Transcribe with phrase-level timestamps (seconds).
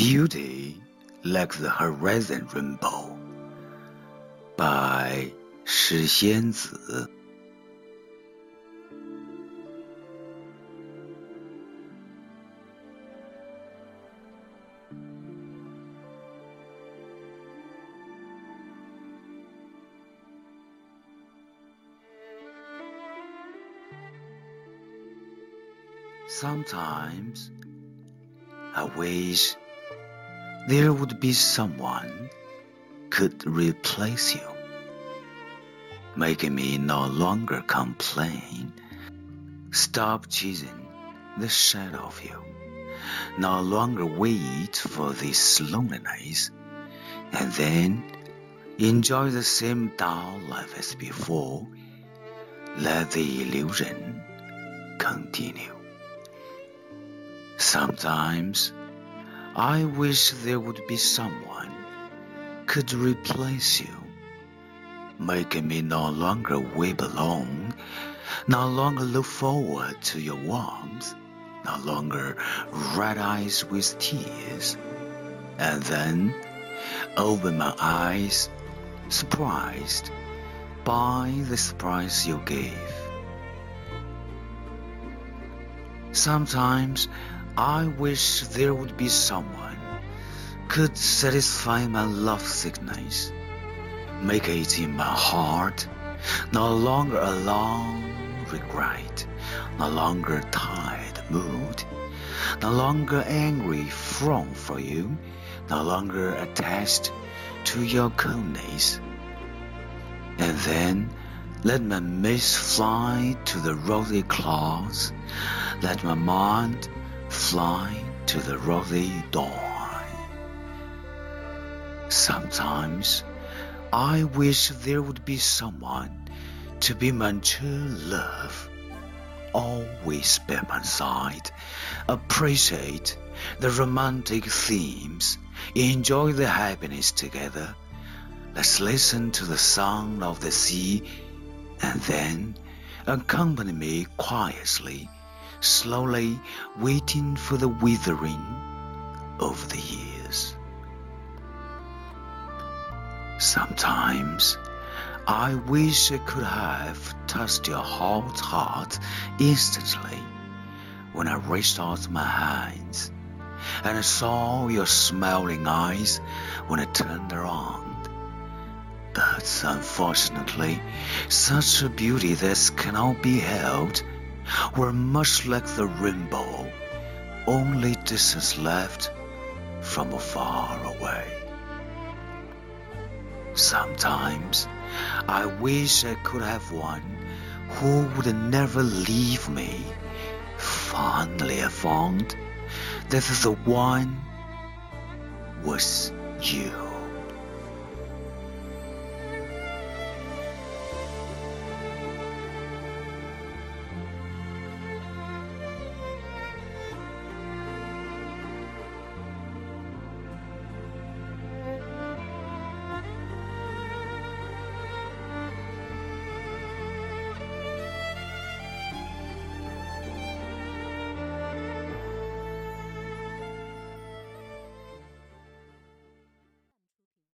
[0.00, 0.80] Beauty
[1.24, 3.18] like the horizon rainbow
[4.56, 5.30] by
[5.66, 7.10] 史仙子。
[26.30, 27.50] Sometimes
[28.76, 29.56] I wish
[30.68, 32.30] there would be someone
[33.10, 34.48] could replace you,
[36.14, 38.72] making me no longer complain.
[39.72, 40.86] Stop chasing
[41.36, 42.38] the shadow of you,
[43.36, 46.52] no longer wait for this loneliness,
[47.32, 48.04] and then
[48.78, 51.66] enjoy the same dull life as before.
[52.78, 54.22] Let the illusion
[54.98, 55.79] continue.
[57.70, 58.72] Sometimes
[59.54, 61.70] I wish there would be someone
[62.66, 63.96] could replace you,
[65.20, 67.72] making me no longer weep alone,
[68.48, 71.14] no longer look forward to your warmth,
[71.64, 72.36] no longer
[72.96, 74.76] red eyes with tears,
[75.58, 76.34] and then
[77.16, 78.50] open my eyes,
[79.10, 80.10] surprised
[80.82, 82.92] by the surprise you gave.
[86.10, 87.06] Sometimes
[87.56, 89.78] I wish there would be someone
[90.68, 93.32] could satisfy my love sickness,
[94.22, 95.88] make it in my heart
[96.52, 98.04] no longer a long
[98.52, 99.26] regret,
[99.78, 101.82] no longer tired mood,
[102.62, 105.16] no longer angry from for you,
[105.68, 107.12] no longer attached
[107.64, 109.00] to your coldness.
[110.38, 111.10] And then
[111.64, 115.12] let my mist fly to the rosy clouds,
[115.82, 116.88] let my mind
[117.30, 120.04] fly to the rosy dawn.
[122.08, 123.22] Sometimes
[123.92, 126.28] I wish there would be someone
[126.80, 128.68] to be my true love,
[129.52, 131.50] always by my side,
[132.08, 133.16] appreciate
[133.60, 135.38] the romantic themes,
[135.74, 137.74] enjoy the happiness together.
[138.56, 141.04] Let's listen to the sound of the sea
[141.80, 142.56] and then
[143.06, 145.08] accompany me quietly
[145.60, 146.40] slowly
[146.78, 148.44] waiting for the withering
[149.38, 150.56] of the years.
[153.38, 154.58] Sometimes
[155.26, 158.98] I wish I could have touched your hot heart
[159.38, 160.18] instantly
[161.12, 163.10] when I reached out my hands
[163.84, 166.18] and I saw your smiling eyes
[166.66, 168.08] when I turned around.
[169.14, 170.80] But unfortunately,
[171.28, 174.02] such a beauty that cannot be held
[174.76, 176.70] were much like the rainbow,
[177.46, 179.10] only distance left
[179.80, 181.24] from far away.
[183.54, 184.68] Sometimes
[185.28, 187.02] I wish I could have one
[187.68, 189.84] who would never leave me.
[190.56, 192.36] Finally, I found
[193.08, 194.20] that the one
[195.64, 196.89] was you.